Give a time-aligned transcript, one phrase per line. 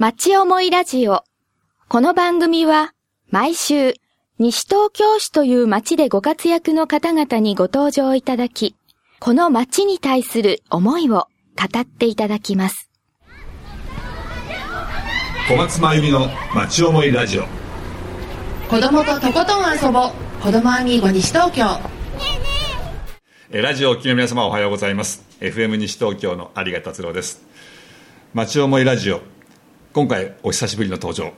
[0.00, 1.24] 町思いラジオ。
[1.88, 2.92] この番組は
[3.30, 3.94] 毎週
[4.38, 8.76] 西東京市という町でご活躍の方々にご登場いただき、
[9.18, 11.26] この町に対する思いを
[11.56, 12.88] 語っていただきます。
[15.48, 17.42] 小松真由美の町思いラジオ。
[18.70, 20.12] 子供ととことん遊ぼう。
[20.40, 21.64] 子供アミーゴ西東京。
[23.50, 25.24] えーラジオをお聞きの皆様おはようございます。
[25.40, 27.42] FM 西東京の有賀達郎です。
[28.32, 29.37] 町思いラジオ
[29.98, 31.32] 今回お久しぶりの登場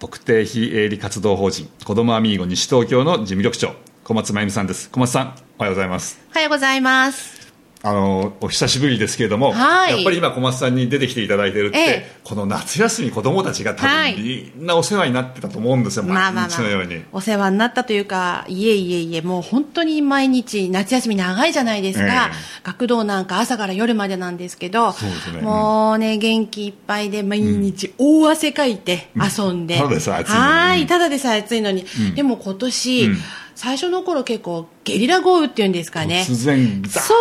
[0.00, 4.90] 特定非営利活動法人子供アミーゴ西東京の事務局長小松真由美さんです。
[4.90, 6.20] 小松さんおはようございます。
[6.32, 7.39] おはようございます。
[7.82, 9.94] あのお久しぶりですけれども、はい。
[9.94, 12.20] やっぱり今小松さんに出てきていただいてるって、ええ。
[12.24, 14.14] この夏休み子供たちが多はい。
[14.16, 22.14] 分みんなお世話になってたと思うんですよ、まあまあ毎日のように、お世話になったというかいえいえいえもう本当に毎日夏休み長いじゃないですか、ええ。
[22.64, 24.90] 学童なんか朝から夜までなんですけど
[25.32, 25.40] ね。
[25.40, 30.42] もうね元気いっぱいで毎日大汗かいて遊んで、 ただでさえ暑いのに。
[30.42, 33.18] はいただでさえ暑いのに、でも今年、うん
[33.60, 36.24] 最初の頃結構ゲリラ豪雨っていうんですかね。
[36.24, 37.12] そ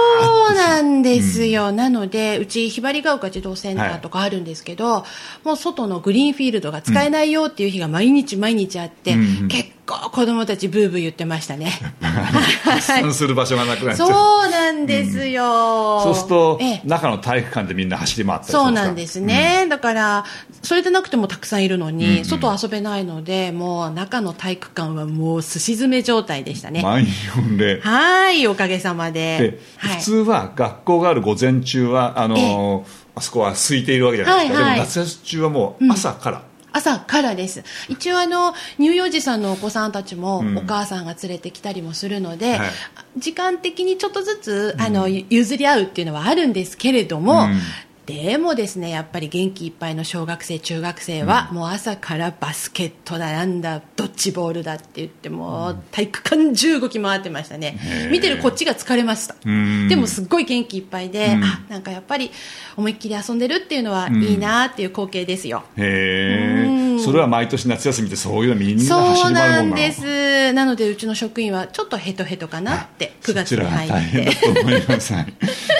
[0.51, 5.03] うなんですよ、なのでうちひばりが丘児童センターとかあるんですけど、
[5.43, 9.47] もう外のグリーンフィールドが使えないよっていう日が毎日毎日あって、うんうん。
[9.49, 11.71] 結構子供たちブーブー言ってましたね。
[12.63, 14.07] 発散する場所がなくなっちゃう。
[14.07, 16.81] そうなんですよ、そうすると、ええ。
[16.85, 20.25] 中の体育館でみんな走り回ったりそうなんですね、だから
[20.69, 22.17] だれでなくてもたくさんいるのに、うん。
[22.19, 27.05] うん外遊べないのでもう中の体育館はもうすし詰め状態でしたね、満
[27.37, 29.37] 員ではいおかげさまで。
[29.39, 29.97] で、はい。
[29.97, 34.79] 普通は学校がある午前中はあのーあそこは空いているわけじゃないですか、はいはい。
[34.79, 37.63] でも夏休み中はもう朝から、朝からです。
[37.87, 40.57] 一応あの乳幼児さんのお子さんたちもうん。
[40.57, 42.69] お母さんが連れてきたりもするので、はい。
[43.17, 47.59] 時間的にちょっとずつあの譲り合うっていうのはあるんですけれども、うん
[48.09, 57.77] でもですねやっぱり元気いっぱいの小学生中学生は、もう朝からバスケットだなんだドッジボールだって言ってもう体育館中動き回ってましたね。
[58.11, 59.35] 見てるこっちが疲れました。
[59.45, 59.87] うん。
[59.87, 61.43] でもすっごい元気いっぱいで、うん。
[61.43, 62.31] あなんかやっぱり
[62.75, 66.99] 思いっきり遊んでるっていうのはいいなっていう光景ですよ、へうん。
[66.99, 70.53] えそれは毎年夏休みってそういうのみんなそう走り回なるもんなのんです。
[70.53, 74.31] なのでうちの職員はちょっとヘトヘトかなって9月に入っだて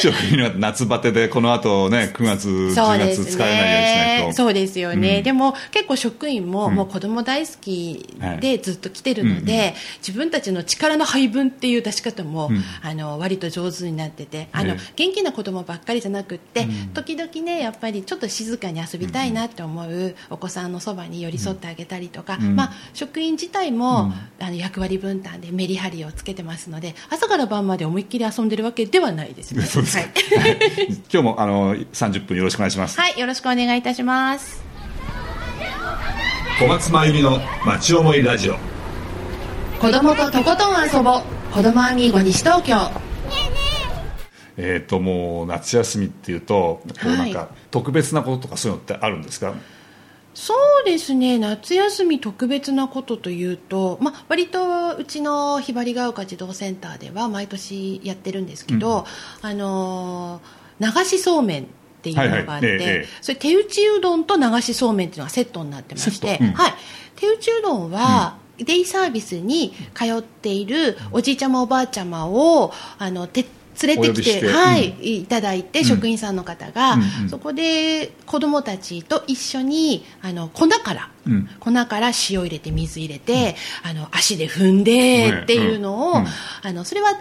[0.01, 4.33] と思いますはい職員は夏バテでこの後ね9月10そうです月使えないようにしないと。
[4.33, 5.23] そうですよね、うん。
[5.23, 6.75] でも結構職員も、うん。
[6.75, 8.39] もう子供大好きはい。
[8.39, 9.73] でずっと来てるので、うんうん。
[9.99, 12.63] 自分たちの力の配分っていう出し方も、うん。
[12.81, 16.89] あの割と上手になっててあの、ええ元気な子供ばっかりじゃなくって、うん。
[16.93, 22.55] 時々ねやっぱりちょっと静かに遊びたいなって思うお子さんのそばに寄り添ってあげたりとか、うん。
[22.55, 24.45] まあ、職員自体も、うん。
[24.45, 29.63] あの役割分担でメリハリをつけてますので朝から晩まで思いっきり遊んでるわけではないですね。
[29.95, 30.33] です。
[30.33, 30.49] か、はい。
[30.51, 30.87] はい。
[30.87, 32.99] 今日もあの30分よろしくお願いします。
[32.99, 34.63] はい、よろしくお願いいたします。
[36.59, 38.57] 小松真由美の町思いラジオ。
[39.79, 41.21] 子供ととことん遊ぼう。
[41.53, 42.75] 子供アミーゴ西東京。
[44.61, 47.47] えー、ともう夏休みっていうとこうなんかはい。
[47.71, 49.53] 特別なこととかそういうのってあるんですか、
[50.41, 59.05] そうですね、夏休み特別なことというと、まあ、割とうちのひばりが丘児童センターでは毎年やってるんですけど、
[59.41, 61.67] あのー流しそうめんっ
[62.01, 62.83] ていうのがあって、はいはい。
[62.83, 66.51] ええそれ手打ちうどんと流しそうめんっていうのがセットになってまして、うん。
[66.53, 66.73] はい、
[67.17, 73.45] 手打ちうどんは、デイサービスに通っているおじいちゃまおばあちゃまをあのて
[73.81, 74.47] 連れてきてお呼びして。
[74.47, 75.85] はいいただいて、ん。
[75.85, 77.29] 職員さんの方が、うんうん。
[77.29, 81.49] そこで子供たちと一緒にあの粉から、うん。
[81.59, 86.17] 粉から塩入れて水入れて、あの足で踏んでっていうのを、うん。
[86.19, 86.27] うん。
[86.63, 87.19] あのそれは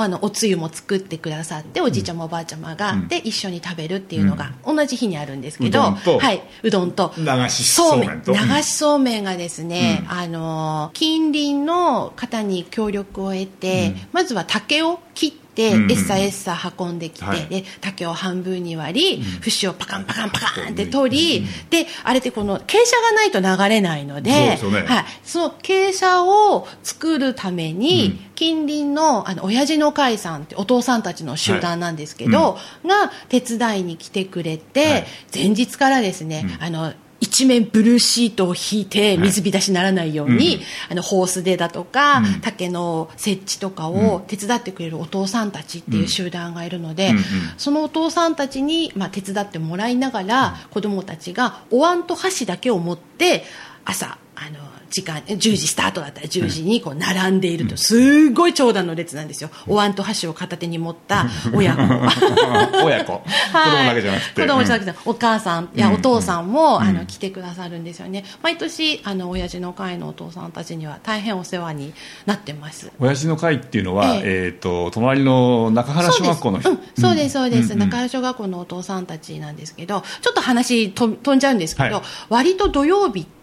[0.00, 3.08] あのおつゆも作ってくださっておじいちゃまおばあちゃまが、うん。
[3.08, 7.12] で一緒に食べるっていうのが同じ日にあるんですけど、うどんとはいうどんと。
[7.18, 8.32] 流しそうめんと。
[8.32, 10.10] 流しそうめんがですね、うん。
[10.12, 14.08] あの近隣の方に協力を得て、うん。
[14.12, 17.46] まずは竹を切って、うんうんエッサエッサ運んできて、はい。
[17.46, 24.82] で竹を半分に割り、節をパカンパカンパカンってうん取り、であれってこの傾斜がないと流れないのでそね。
[24.82, 28.28] はい、その傾斜を作るために、うん。
[28.38, 32.56] 近隣のあの親父の会さんってお父さんたちの集団なんですけど、
[32.86, 35.06] が手伝いに来てくれて、はい。
[35.34, 40.62] 前日からですね、あの一面ブルーシートを引いて水浸しにならないように、うん。
[40.90, 42.40] あのホースでだとか、うん。
[42.40, 47.24] 竹の設置とかを手伝ってくれるお父さんたちっていう集団がいるので、うんうん。
[47.56, 53.44] そのお父さんたちに、まあ、手伝ってもらいながら、子供たちがお椀と箸だけを持って
[53.84, 54.58] 朝あの
[54.90, 57.76] 時間10時スタートだったら10時にこう並んでいると。
[57.76, 59.50] すごい長蛇の列なんですよ。
[59.66, 61.82] お椀と箸を片手に持った親子。
[62.84, 64.42] 親子、子供だけじゃなくて。
[64.42, 65.94] 子供じゃなくて、お母さんやうん。
[65.94, 66.82] お父さんも、うん。
[66.82, 68.24] あの来てくださるんですよね。
[68.42, 71.92] 毎年あの親父の会のお父さんたちには大変お世話に
[72.26, 72.90] なってます。
[72.98, 74.48] 親父の会っていうのは、ええ。
[74.48, 82.04] ー、と隣の中原小学校のそうです,、うん、そうですそうです、中原小学校のお父さんたちなんですけどちょっと話と飛んじゃうんですけど、はい。
[82.28, 83.37] 割と土曜日ってええ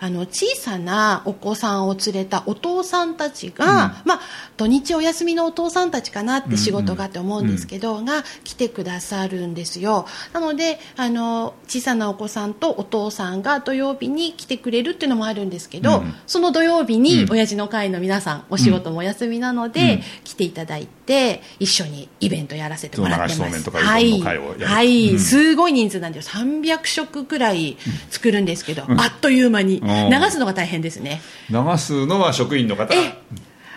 [0.00, 3.70] あの小さなお子さんを連れたお父さんたちが、うん。
[4.04, 4.20] まあ、
[4.56, 10.06] 土日お休みのお父さんたちかなって仕事があって思うんですけど、が来てくださるんですよ。
[10.32, 16.14] なのであの小さなお子さんとお父さんが土曜日に来てくれるっていうのもあるんですけど、うん。
[16.26, 17.32] その土曜日にうん。
[17.32, 20.02] 親父の会の皆さん、お仕事もお休みなので、うん。
[20.24, 23.70] 来ていただいて一緒にイベントやらせてもらってます。
[23.70, 25.10] はい、はい。
[25.12, 25.18] うん。
[25.18, 26.42] すごい人数なんですよ。
[26.42, 27.76] 300食くらい
[28.10, 29.78] 作るんですけど、あっという間に。
[29.78, 30.10] うん。
[30.10, 31.20] 流すのが大変ですね。
[31.50, 32.94] 流すのは職員の方。
[32.94, 33.14] え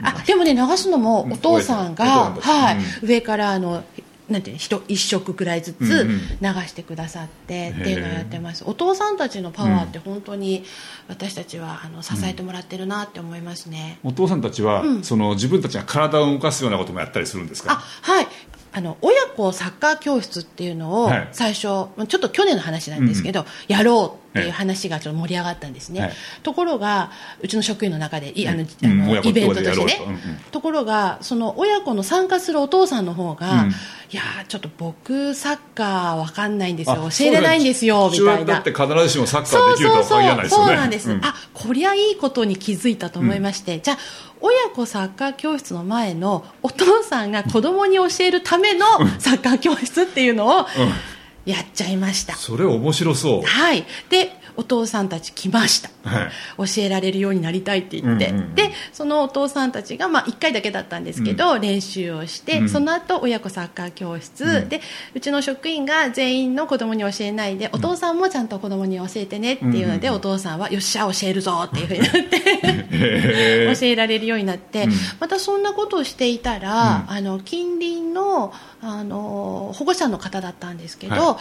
[0.02, 2.78] あでもね流すのもお父さんが、はい。
[3.02, 3.10] うん。
[3.10, 3.84] 上からあの
[4.30, 10.64] なんていうの一一食くらいずつ流してくださってっていうのをやってます、お父さんたちのパワーって本当に
[11.08, 15.04] 私たちはあの支えてもらってるなって思いますね、お父さんたちは、うん。
[15.04, 18.28] その自分たちが体を動かすようなこともやったりするんですあかはい。
[18.72, 21.30] あの親子サッカー教室っていうのをはい。
[21.32, 26.12] 最初、ちょっと去年の話なんですけど、やろうっていう話がちょっと盛り上がったんですね、はい。
[26.44, 27.12] ところが
[27.42, 28.66] うちの職員の中でいあの、うん
[29.24, 29.96] イベントとしてね。
[29.98, 30.20] とうんうん。
[30.52, 33.70] ところがその親子の参加するお父さんの方が、うん。
[34.12, 36.94] いやーちょっと僕サッカーわかんないんですよ。
[36.94, 38.42] あ教えれないんですよみ父たいな。
[38.42, 40.66] 親だって必ずしもサッカーできるとはそうそう限らないですよね。
[40.68, 41.26] そうなんです、うん。
[41.26, 43.98] あこりゃいいことに気づいたと思いまして、じゃあ
[44.42, 48.86] 親子サッカー教室の前のお父さんが子供に教えるための
[49.20, 50.66] サッカー教室っていうのを
[51.50, 53.42] やっちゃいました、それ面白そう。
[53.44, 53.86] はい。
[54.10, 56.32] でお父さんたち来ました、はい。
[56.58, 62.70] 教えられるようになりたいって言って、うんうんうんでそのお父さんたちが、まあ、1回だけだったんですけど、練習をして、うん。
[62.70, 64.70] その後親子サッカー教室、うん。
[64.70, 64.82] で
[65.14, 74.92] うちの職員が全員の子供に教えないでお父さんもちゃんと子供に教えてねっていうので、うんお父さんはよっしゃ教えるぞっていうふうになって 教えられるようになって、うん。
[75.20, 77.16] またそんなことをしていたら、うん。
[77.16, 81.40] あの近隣のあの保護者の方だったんですけど、は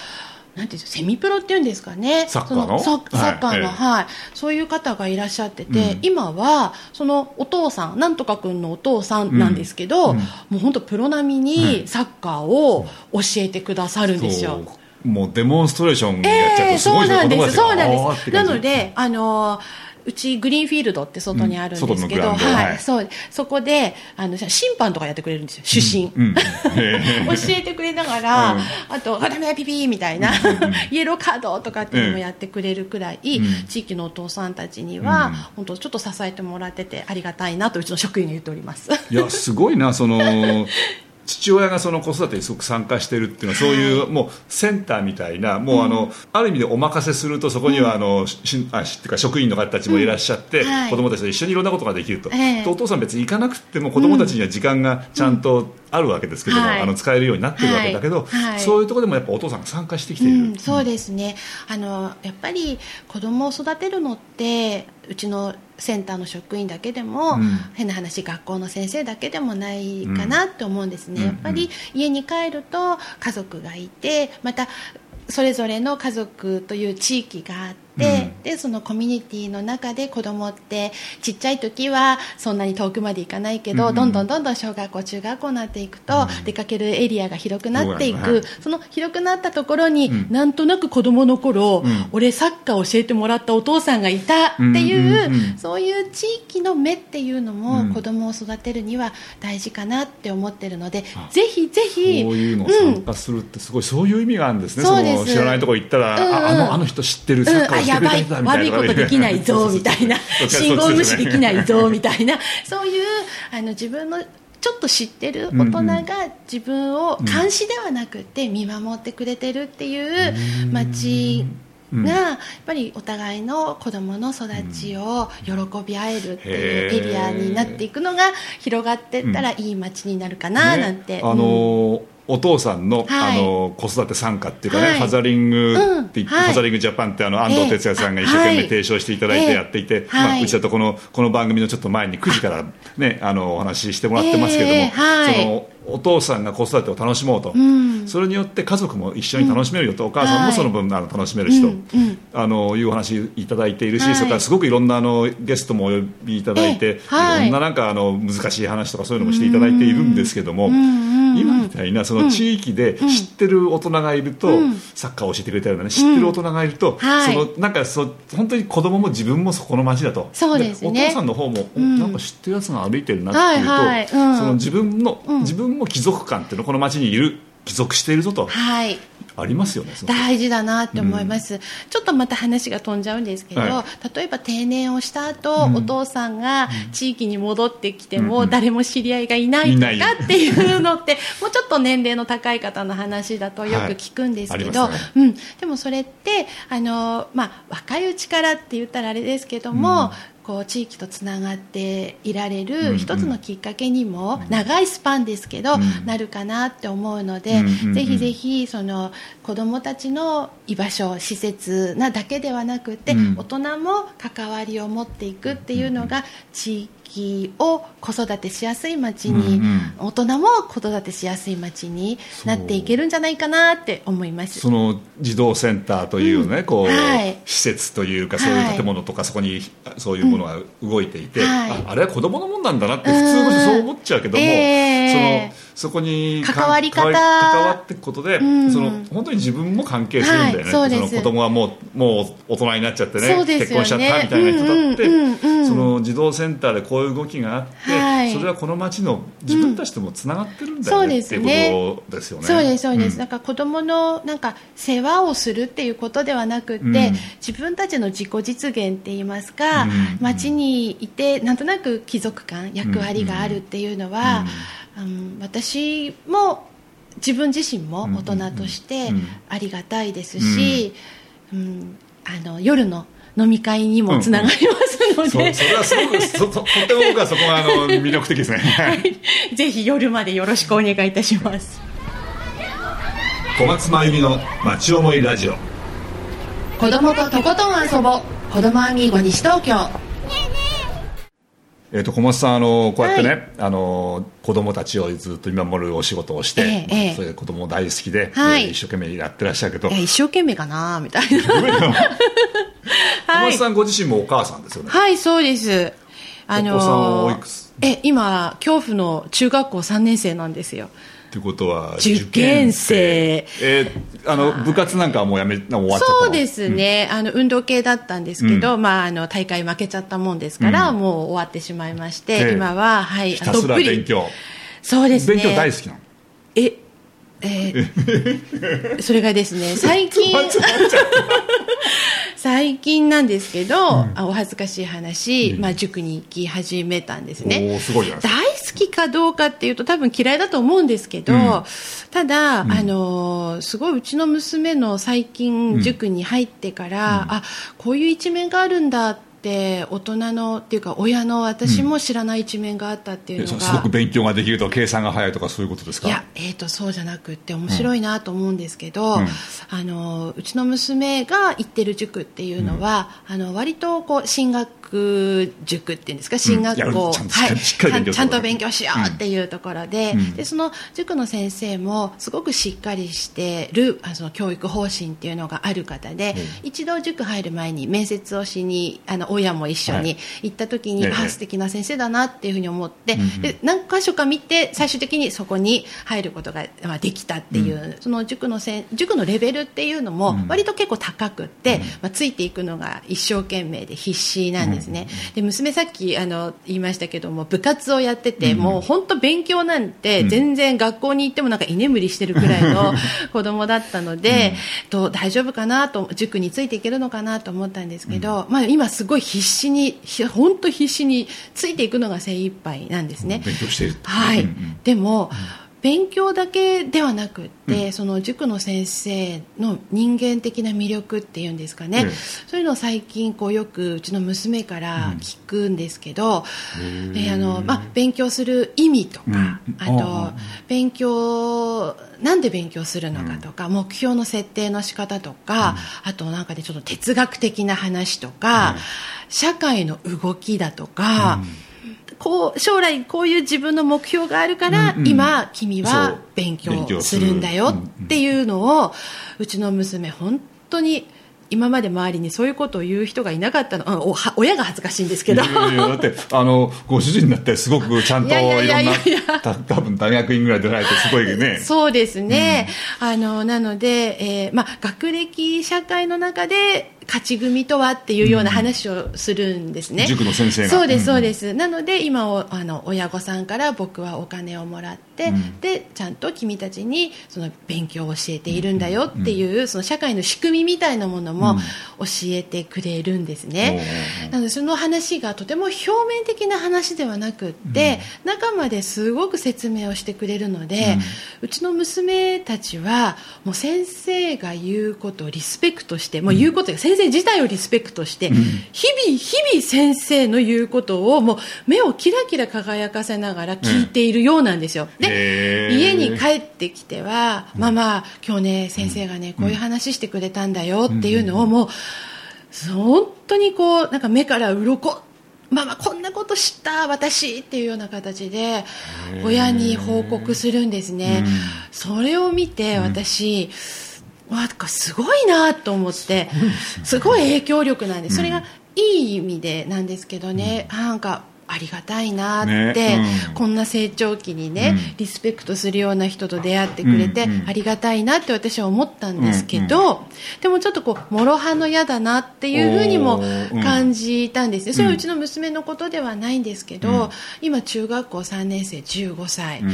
[0.57, 2.27] なんていうセミプロっていうんですかね。
[2.29, 2.79] サッカーの？
[2.81, 4.07] そササッカーの、はいはい。
[4.35, 5.99] そういう方がいらっしゃってて、うん。
[6.03, 10.17] 今はそのお父さんなんとか君のお父さんなんですけど、うん。
[10.17, 10.23] うん。
[10.23, 14.61] もう本当プロ並みにサッカーを教えてくださるんですよ。
[15.05, 18.31] もうデモンストレーションやっちゃうええとすごいそうなんです、そうなんです。
[18.33, 19.61] なので、あのー
[20.09, 22.77] うちグリーンフィールドって外にあるんですけど、うんは、はい。
[22.77, 22.79] い。
[22.79, 26.11] そう、そこで、あの、審判とかやってくれるんですよ、主審。
[26.17, 26.35] うん
[26.77, 28.61] へ教えてくれながら、うん。
[28.89, 30.33] あと、あダメだピピーみたいな、
[30.91, 33.67] イエローカードとかっていうのもやってくれるくらい、うん。
[33.69, 35.35] 地域のお父さんたちには、うん。
[35.57, 38.91] 本当ちょっと支えてもらっててありがたいなとうちの職員に言っております。
[39.11, 40.19] いやすごいなその
[41.29, 52.31] 父親がその子育てにすごく参加してるっていうのはそういうもうセンターみたいなもうあの、ある意味でお任せするとそこにはあの、しあしってか職員の方たちもいらっしゃって、子供たちと一緒にいろんなことができると、
[52.67, 56.81] お父さん別に行かなくても子供たちには時間がちゃんとあるわけですけども、はい。
[56.81, 58.53] あの使えるようになってるわけだけど、はい。
[58.53, 61.37] はいそういうところでもやっぱお父さんが参加してきている、うん、そうですね。
[61.69, 67.59] あのやっぱり子供を育てるのってうちのセンターの職員だけでも、うん。
[67.75, 71.27] 変な話学校の先生だけでもないかなって思うんですね、うん。
[71.27, 74.69] やっぱり家に帰ると家族がいてまた
[75.29, 80.93] それぞれの家族という地域があって、うんでそのコミュニティの中で子供って
[81.23, 83.95] ちっちゃい時はそんなに遠くまで行かないけど、うん。
[83.95, 86.45] どんどんどんどん小学校中学校になっていくと、うん。
[86.45, 90.27] 出かけるエリアが広くなっていく、その広くなったところに、うん。
[90.31, 92.07] なんとなく子供の頃、うん。
[92.13, 97.95] 俺サッカー教えてもらったお父さんがいたっていう,、そういう地域の目っていうのも、うん。
[97.95, 105.21] 子供を育てるには大事かなって思ってるのであぜひぜひこういうのを参加するってすごいそういう意味があるんですね、そうです。
[105.21, 110.17] の知らないところ行ったら、ああのあの人知ってるサッカーをしてくれた人だみたいな、悪いことできないぞ みたいな。
[110.49, 112.39] 信号無視できないぞみたいな。
[112.65, 113.03] そういう
[113.51, 114.23] あの自分の
[114.61, 116.05] ちょっぱ知ってる大人が
[116.51, 120.35] 自分を監視ではなくて見守ってくれてるっていう
[120.73, 121.47] 街
[121.95, 125.53] がやっぱりお互いの子供の育ちを喜
[125.87, 128.25] び合えるっていうエリアになっていくのが
[128.61, 133.39] 広がっていったらいい街になるかななんて、ねあのーお父さんの,、はい。
[133.39, 134.99] あの子育て参加っていうかね、はい。
[134.99, 138.69] ファザリングってファザリングジャパンってあの安藤哲也さんが一生懸命はい。
[138.69, 142.65] 提唱していただいてやっていて、まあ、うちだとこのこの番組のちょっと前に9時から、
[142.99, 147.55] ね、あのお話ししてもらってますけれども、そのお父さんが子育てを楽しもうと、
[148.07, 151.73] それによって家族も一緒に楽しめるよと、お母さんもその分あの楽しめるしと、
[152.35, 157.43] あのいうお話いただいているし、それからすごくいろんなあのゲストもお呼びいただいて、い。
[157.43, 164.49] ろんななんかあの難しい話とかそういうのもしていただいているんですけども、今みたいなその地域で知ってる大人がいると、
[164.95, 170.29] サッカーを教えてくれたようなね知ってる大人がいると、そのなんかそう本当に子供も自分もそこの町だと。
[170.33, 178.99] そうです、ね、お父さんの方も、なんか知ってるやつが歩いてるなっていうと、はいはい、その自分の、自分も貴族感っていうのこの町にいる帰属しているぞと、はい、
[179.37, 189.89] ありますよね大事だなって思います、うん、ちょっとまた話が飛んじゃうんですけど、はい、例えば定年をした後、うん、お父さんが地域に戻ってきても、誰も知り合いがいないとか
[190.25, 200.13] っていうのって、 もうちょっと年齢の高い方の話だとよく聞くんですけど、はいね、うん、でもそれってあの、まあ、若いうちからって言ったらあれですけども、
[200.49, 205.77] こう地域とつながっていられる一つのきっかけにも長いスパンですけど、
[206.07, 207.63] なるかなって思うので、
[207.93, 209.13] ぜひぜひその
[209.43, 216.25] 子どもたちの居場所施設なだけではなくて、大人も関わりを持っていくっていうのが
[216.55, 224.61] 地域きを子育てしやすい街に、うんうん、大人も子育てしやすい街になっていけるんじゃないかなって思います。
[224.61, 229.63] その児童センターというね、うん、こう、はい、施設というかそういう建物とか、そこに
[229.97, 231.47] そういうものが動いていて、うん。
[231.47, 237.13] はい、ああれは子供のもんなんだなって普通の人そう思っちゃうけども、えー、そのそこに関わり方。
[237.13, 252.45] 関わっていくことで、うん、その本当に自分も関係するんだよね、はい、その子供はもうもう大人になっちゃってね、ね、結婚しちゃったみたいな人だって、うんうんうんうん、その児童センターでこういう動きがあって、はい、それはこの町の自分たちともつながってるんだよね、うん、っていうことですよね。
[252.45, 259.87] そうですそうです、なんか子供のなんか世話をするっていうことではなくて、自分たちの自己実現って言いますか、
[260.21, 264.45] 町にいてなんとなく貴族感役割があるっていうのは、
[264.99, 266.67] うん、私も
[267.17, 269.11] 自分自身も大人として
[269.49, 270.95] ありがたいですし、
[271.53, 281.81] うん、うん、あの夜の飲み会にもつながりますので、うん、そそれはすごくととっても僕はそこはあの魅力的ですね、 はい、ぜひ夜までよろしくお願いいたします。
[283.59, 285.57] 小松真由美の町思いラジオ。
[286.79, 288.53] 子供ととことん遊ぼう。
[288.53, 289.91] 子供アミーゴ西東京
[291.91, 301.39] えーと、小松さんあのこうやってね、はい、あの子供たちをずっと見守るお仕事をして、ええ、それ子供大好きで、はい、えー、一生懸命やってらっしゃるけど、一生懸命かなみたいな。
[303.29, 304.91] 小松さんご自身もお母さんですよね。
[304.91, 305.93] はいそうです。
[306.47, 307.73] あのお子さんおいくつ？
[307.81, 310.91] え今恐怖の中学校3年生なんですよ
[311.31, 313.47] ということは受験生。
[313.61, 324.27] えー、あの部活なんかはもうやめ終わっそうですね、うん、あの運動系だったんですけど、うん、まあ、あの大会負けちゃったもんですから、うん、もう終わってしまいまして、今は、はい、ひたすら勉強。
[324.83, 325.37] そうですね。
[325.37, 326.01] 勉強大好きなの？
[326.55, 326.73] え
[327.41, 330.35] えー、それがですね 最近
[332.37, 337.79] 最近なんですけど、うん、お恥ずかしい話、うん、まあ、塾に行き始めたんですね。
[337.81, 338.13] す大好
[338.75, 341.63] きかどうかっていうと多分嫌いだと思うんですけど、うん、
[342.13, 347.43] ただ、あのすごいうちの娘の最近塾に入ってから、あ
[347.77, 356.09] こういう一面があるんだってって大人のっていうか親の私も知らない一面があったっていうのが、うん、すごく勉強ができると計算が早いとかそういうことですか？
[356.09, 359.27] いや、えーと、そうじゃなくて面白いなと思うんですけど、うん、
[359.71, 366.39] あのうちの娘が行ってる塾っていうのは、うん、あの割とこう進学学塾っていうんですか？
[366.39, 376.65] 進学校、ちゃんはい、ちゃんと勉強しようっていうところでうん、でその塾の先生もすごくしっかりしてるあの教育方針っていうのがある方で、う。
[376.65, 402.95] ん、一度塾入る前に面接をしにあの親も一緒に行った時に、はい、あ素敵な先生だなっていうふうに思って、で何箇所か見て最終的にそこに入ることが、まあ、できたっていう、その塾のせ塾のレベルっていうのも割と結構高くって、まあ、ついていくのが一生懸命で必死なんですですね、で娘さっきあの言いましたけども部活をやってて、もう本当勉強なんて全然学校に行ってもなんか居眠りしてるくらいの
[403.33, 404.55] 子供だったので、
[404.91, 410.01] と大丈夫かなと塾についていけるのかなと思ったんですけど、まあ、今すごい必死に
[410.33, 413.43] 本当必死についていくのが精一杯なんですね。
[413.45, 414.49] 勉強してはい、
[414.85, 415.31] でも、
[415.81, 422.11] 勉強だけではなくって、うん、その塾の先生の人間的な魅力っていうんですかね、うん、
[422.47, 426.45] そういうのを最近こうよくうちの娘から聞くんですけど、
[426.81, 438.77] うん、えあのまあ、勉強する意味とか、あと勉強なんで勉強するのかとか、目標の設定の仕方とか、あとなんかでちょっと哲学的な話とか、
[439.29, 441.41] 社会の動きだとか。
[442.19, 445.09] こう将来こういう自分の目標があるから、うんうん。
[445.09, 448.93] 今君は勉強するんだよっていうのを
[449.39, 451.09] うちの娘本当に
[451.51, 454.15] 今まで周りにそういうことを言う人がいなかったの。
[454.37, 455.43] 親が恥ずかしいんですけど。
[455.43, 458.93] いやいやだってあのご主人だってすごくちゃんといろんな
[459.41, 461.59] 多分大学院ぐらい出られてすごいね。
[461.59, 462.69] そうですね、
[463.01, 470.69] あのなので、えーまあ、学歴社会の中で勝ち組とはっていうような話をするんですね、塾の先生が。
[470.69, 475.61] そうですうんそうです、なので今おあの親御さんから僕はお金をもらって、うん。
[475.61, 481.57] でちゃんと君たちにその勉強を教えているんだよっていう、その社会の仕組みみたいなものも
[481.99, 483.83] 教えてくれるんですね、
[484.31, 490.99] なのでその話がとても表面的な話ではなくって、中まですごく説明をしてくれるので、
[491.41, 505.75] うちの娘たちはもう先生が言うことをリスペクトしてもう言うことが先生自体をリスペクトして、日々日々先生の言うことをもう目をキラキラ輝かせながら聞いているようなんですよ、へー。
[505.75, 511.69] で家に帰ってきては、ママ今日ね先生がねこういう話してくれたんだよっていうのをもう
[512.73, 515.03] 本当にこうなんか目から鱗
[515.51, 518.65] ママこんなこと知った私っていうような形で
[519.25, 521.25] 親に報告するんですね、
[521.71, 523.49] それを見て私、
[524.31, 526.29] わすごいなと思って
[526.85, 528.45] すごい影響力なんですそれが
[528.77, 533.35] いい意味でなんですけどね、あなんかありがたいなって、ねうん。
[533.35, 534.97] こんな成長期にね、うん。
[534.99, 537.31] リスペクトするような人と出会ってくれて、うん。
[537.31, 537.49] うん。
[537.49, 540.05] ありがたいなって私は思ったんですけど、
[540.41, 543.23] でもちょっとこう諸刃の矢だなっていうふうにも
[543.63, 547.09] 感じたんですね、それはうちの娘のことではないんですけど、うん。
[547.41, 549.73] 今中学校3年生15歳、うん。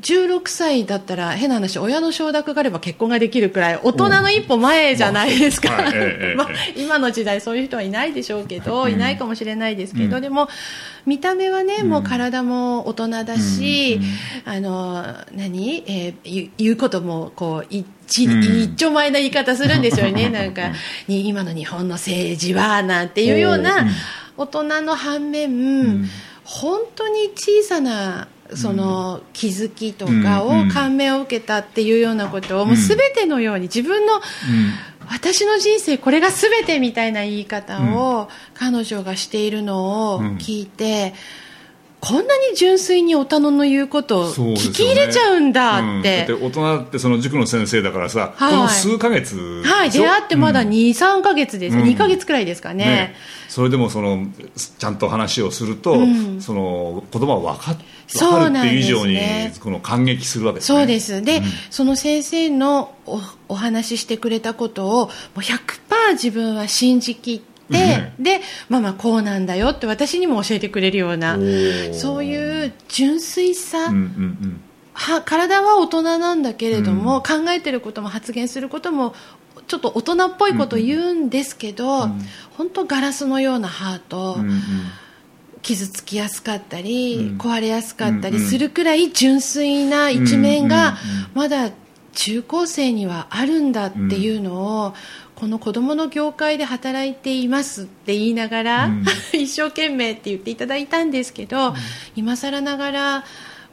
[0.00, 5.70] 16歳だったら変な話親の承諾があれば結婚ができるくらい大人の一歩前じゃないですか、
[6.36, 8.92] まあ今の時代そういう人はいないでしょうけど、うん。
[8.92, 10.22] いないかもしれないですけど、うん。
[10.22, 10.48] でも
[11.06, 11.88] 見た目はね、うん。
[11.88, 14.00] もう体も大人だし、
[14.44, 17.86] うんあの何、えー言言うこともこう一
[18.26, 18.42] うん。
[18.42, 20.28] 一丁前な言い方するんですよね。
[20.30, 20.72] なんか
[21.06, 23.88] に今の日本の政治はなんていうようなうん
[24.36, 26.10] 大人の反面、ん。
[26.44, 34.20] 本当に小さなその気づきとかをうん感銘を受けたっていうようなことをもう全てのように自分の
[35.10, 41.14] 私の人生これが全てみたいな言い方を彼女がしているのを聞いて、
[42.00, 46.00] こんなに純粋に大人の言うことを聞き入れちゃうんだうん。
[46.00, 48.52] って、だって大人ってその塾の先生だからさ、はい。
[48.52, 50.68] この数ヶ月はい、出会ってまだうん。
[50.68, 51.82] 23ヶ月です、うん。
[51.84, 52.84] 2ヶ月くらいですかね。
[52.84, 53.14] ね。
[53.48, 54.26] それでもその
[54.78, 56.40] ちゃんと話をすると、うん。
[56.40, 59.52] その言葉を分かっそうなんですね。
[59.60, 60.78] この感激するわけですね。
[60.78, 61.22] そうです。
[61.22, 61.44] で、うん。
[61.70, 67.40] その先生のおお話ししてくれたことをもう100%自分は信じきっ
[67.70, 71.38] て、でママこうなんだよって私にも教えてくれるような
[71.92, 74.60] そういう純粋さ、うんうん
[74.94, 79.14] は体は大人なんだけれども、考えてることも発言することも
[79.68, 82.20] ちょっと大人っぽいことを言うんですけど、うん。
[82.56, 84.58] 本当ガラスのようなハート、うんうんうん
[85.62, 87.38] 傷つきやすかったり、うん。
[87.38, 90.96] 壊れやすかったりするくらい純粋な一面が
[91.34, 91.70] まだ
[92.12, 94.94] 中高生にはあるんだっていうのを、
[95.36, 99.04] この子供の業界で働いていますって言いながら、うん。
[99.32, 101.74] 一生懸命って言っていただいたんですけど、
[102.16, 103.24] 今更ながら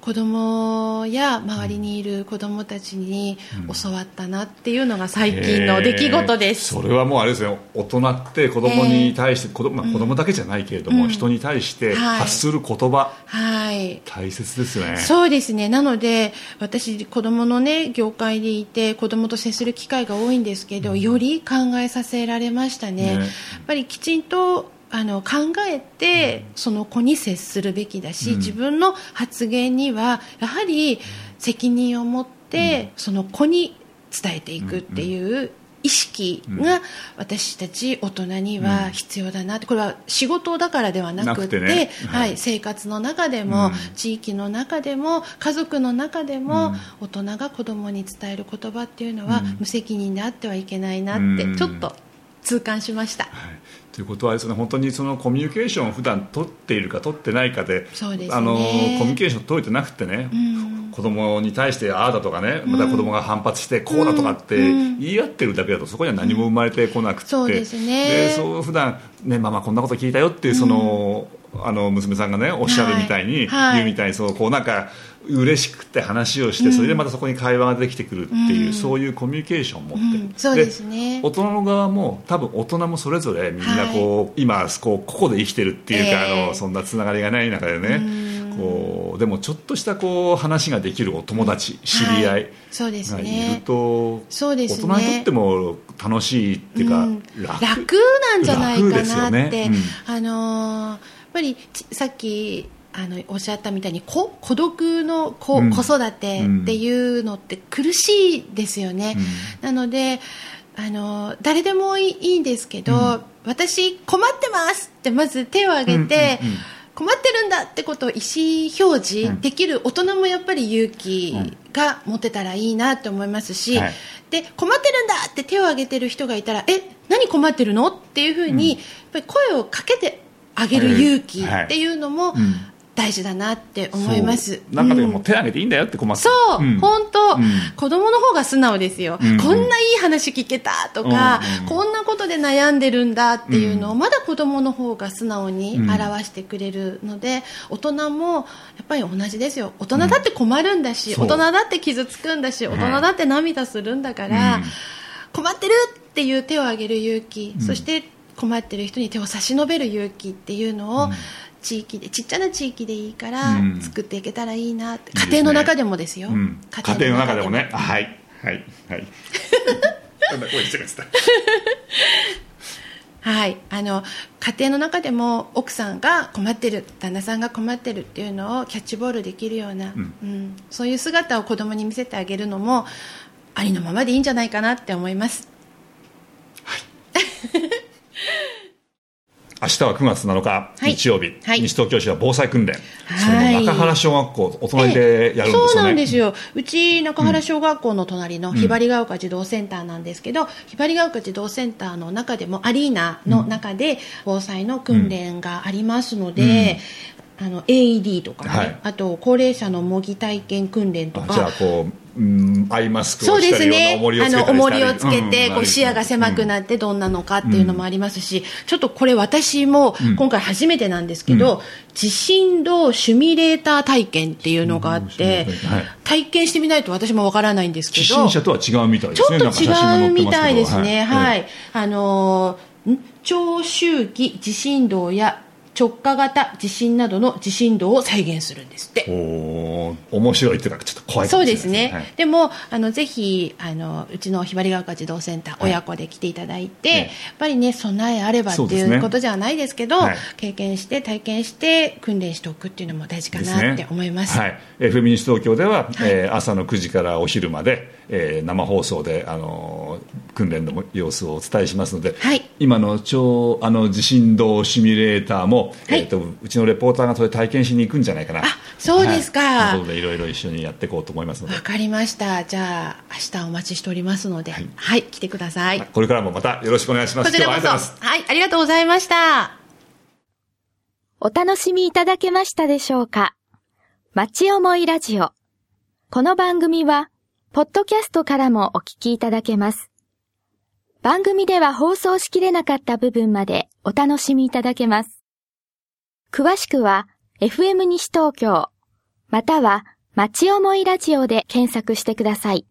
[0.06, 3.40] 子供や周りにいる子供たちに
[3.84, 6.76] 教わったなっていうのが最近の出来事です。
[6.76, 6.82] えー。
[6.84, 11.10] それはもうあれですね大人って子供に対して、子供まあ、子供だけじゃないけれども、うん。
[11.10, 12.20] 人に対してはい。
[12.20, 14.04] 発する言葉、はい。
[14.06, 14.98] 大切ですよね。
[14.98, 15.70] そうですね。
[15.70, 22.96] なので私子供のね業界でいて子供と接する機会が多いんですけど、より考えさせられましたね。
[22.96, 23.14] ね。
[23.14, 23.22] やっ
[23.66, 28.38] ぱりきちんとあの考えてその子に接するべきだし、うん。
[28.38, 31.02] 自分の発言にはやはり
[31.38, 33.76] 責任を持って、その子に
[34.10, 35.52] 伝えていくっていう
[35.84, 36.82] 意識が
[37.18, 41.90] 私たち大人には必要だなってこれは仕事だからではなくてね。
[42.08, 42.36] ははい。
[42.36, 43.74] い、生活の中でも、うん。
[43.96, 46.76] 地域の中でも家族の中でも、うん。
[47.02, 51.94] 大人が子供に伝える言葉っていうのは、うん無責任であってはいけないなって、うんちょっと
[52.44, 53.26] 痛感しました。
[53.26, 53.34] はい
[53.96, 58.28] ということはですね本当にそのコミュニケーションを普段取っているか取ってないかでね。
[58.30, 60.92] あのコミュニケーション取れてなくてね、うん。
[60.92, 65.00] 子供に対してああだとかねまた子供が反発してこうだとかってうん。
[65.00, 68.10] 言い合ってるだけだとそこには何も生まれてこなくて、そうですね。
[68.10, 71.30] でそう普段ねママこんなこと聞いたよっていうその、
[71.64, 73.74] あの娘さんがねおっしゃるみたいに、はいはい。
[73.76, 74.90] 言うみたいにそうこうなんか
[75.30, 80.34] 嬉しくて話をして、それでまたそこに会話ができてくるっていう、そういうコミュニケーションを持ってる、うん。
[80.38, 81.20] そうですね。
[81.24, 86.44] 大人の側も多分大人もそれぞれみんなこう、今こう個々で生きてるっていうか、ええ。
[86.44, 88.02] あのそんなつながりがない中でね、
[88.58, 94.94] こうでもちょっとしたこう話ができるお友達、知り合はいいそうですがいるねと、そうですね。
[94.94, 97.24] 大人にとっても楽しいっていうか、うん。
[97.42, 97.66] 楽。
[97.66, 97.96] 楽
[98.34, 99.42] なんじゃない楽かですよね。
[99.42, 99.76] なって、うん。
[100.08, 105.70] あのーやっぱりちさっきあのおっしゃったみたいにこ孤独の子,、うん。
[105.70, 109.18] 子育てっていうのって苦しいですよね、
[109.62, 110.22] なので
[110.78, 116.60] あのー誰でもいいいいんですけど、私困ってますってまず手を挙げて、うんうんうん
[116.96, 121.36] 困ってるんだってことを意思表示できる大人もやっぱり勇気
[121.74, 123.94] が持てたらいいなって思いますし、はい。
[124.30, 127.90] で困ってるんだって手を挙げてる人がいたらえ何困ってるの？
[127.90, 128.80] っていうふうに、やっ
[129.12, 130.22] ぱり声をかけて
[130.56, 132.36] あげる勇気っていうのもん
[132.96, 134.56] 大事だなって思います。
[134.56, 134.76] そう。
[134.76, 136.30] なんかでも手挙げていいんだよって困ってそ
[136.60, 136.80] う、ん。
[136.80, 137.44] 本当、うん。
[137.76, 141.70] 子供の方が素直ですよ、うんこんないい話聞けたとか、うんうん。
[141.70, 144.00] こんなことで悩んでるんだっていうのを、うん。
[144.00, 145.90] まだ子供の方が素直にうん。
[145.90, 149.74] 表してくれるので、大人もやっぱり同じですよ。
[149.80, 154.64] 大人だって困るんだし、大人だって傷つくんだし大人だって涙するんだから、うん。
[155.34, 158.04] 困ってるっていう手を挙げる勇気、そして
[158.36, 161.10] 困ってる人に手を差し伸べる勇気っていうのを、
[161.66, 163.82] 地域でちっちゃな地域でいいからうん。
[163.82, 166.62] 作っていけたらいいなって、家庭の中でもですよ、うん。
[166.70, 167.70] 家庭の中でもね。
[167.72, 168.20] はい。
[168.44, 168.64] はい。
[168.88, 169.08] はい。
[173.24, 174.04] はい、 あの
[174.40, 180.14] 家庭の中でも奥さんが困ってる旦那さんが困ってるっていうのをキャッチボールできるような、うん。
[180.22, 180.56] うん。
[180.70, 182.86] そういう姿を子供に見せてあげるのも
[183.56, 185.48] ありのままでいいんじゃないかなって思います
[189.66, 190.96] 明日は9月7日、はい。
[190.96, 191.62] 日曜日、はい。
[191.62, 192.76] 西東京市は防災訓練、
[193.08, 193.66] はい。
[193.66, 196.36] 中原小学校お隣でやるんですよね、そうなんですよ。
[196.54, 206.80] うち中原小学校の隣のひばりが丘児童センターなんですけど、ひばりが丘児童センターの中でもアリーナの中で防災の訓練がありますので、
[207.38, 208.80] あの AED とかね、はい。
[208.84, 214.00] あと高齢者の模擬体験訓練とあじゃあかこう、うん、アイマスクそうをしたりですね。
[214.26, 215.56] あの、重りをつけて、うん。
[215.56, 221.62] こう視野が狭くなってどんなのかっていうのもありますし、ちょっとこれ私も今回初めてなんですけど、
[221.94, 229.40] 地震動シミュレーター体験っていうのがあってはい、体験してみないと私もわからないんですけど、地震車とは違うみたいですね。
[229.40, 231.04] ちょっと違うみたいですね。
[231.04, 231.42] はい。
[231.42, 231.46] い。
[231.74, 233.00] あのー、ん？
[233.24, 235.42] 長周期地震動や
[235.78, 239.06] 直下型地震などの地震動を再現するんですって。
[239.10, 242.14] おー面白いっていうかちょっと怖いかそうですね、はい。
[242.16, 245.72] でもあのぜひあのうちのひばりが丘児童センター、はい。
[245.72, 246.98] 親子で来ていただいて、ええ。
[247.00, 250.18] やっぱりね備えあればっていうことじゃないですけどはい。
[250.38, 254.38] 経験して体験して訓練しておくっていうのも大事かなって思います。
[254.38, 262.44] はい、FM 西東京では、えー朝の9時からお昼まで、えー生放送で、あのー訓練の様子をお伝えしますので、はい。
[262.60, 266.02] 今の超あの地震動シミュレーターも、はい。
[266.02, 268.42] えー、とうちのレポーターがそれ体験しに行くんじゃないかな。
[268.42, 268.44] あ
[268.78, 269.40] そうですか。
[269.40, 271.56] はい、ということでいろいろ一緒にやっていこうと思いますので。
[271.56, 272.44] わかりました。
[272.44, 277.32] じゃあ明日お待ちしておりますのでははいい、来てください、これからもまたよろしくお願いします。
[277.32, 277.62] こちらこそ。
[277.62, 277.96] 今日はありがとうございます。
[278.00, 279.52] はいありがとうございました。
[281.22, 283.36] お楽しみいただけましたでしょうか。
[284.14, 285.32] 町思いラジオ。
[286.12, 287.10] この番組は、
[287.56, 289.90] ポッドキャストからもお聞きいただけます。
[291.02, 295.24] 番組では放送しきれなかった部分までお楽しみいただけます。
[296.34, 297.08] 詳しくは、
[297.40, 298.68] FM 西東京、
[299.30, 302.66] または、町思いラジオで検索してください。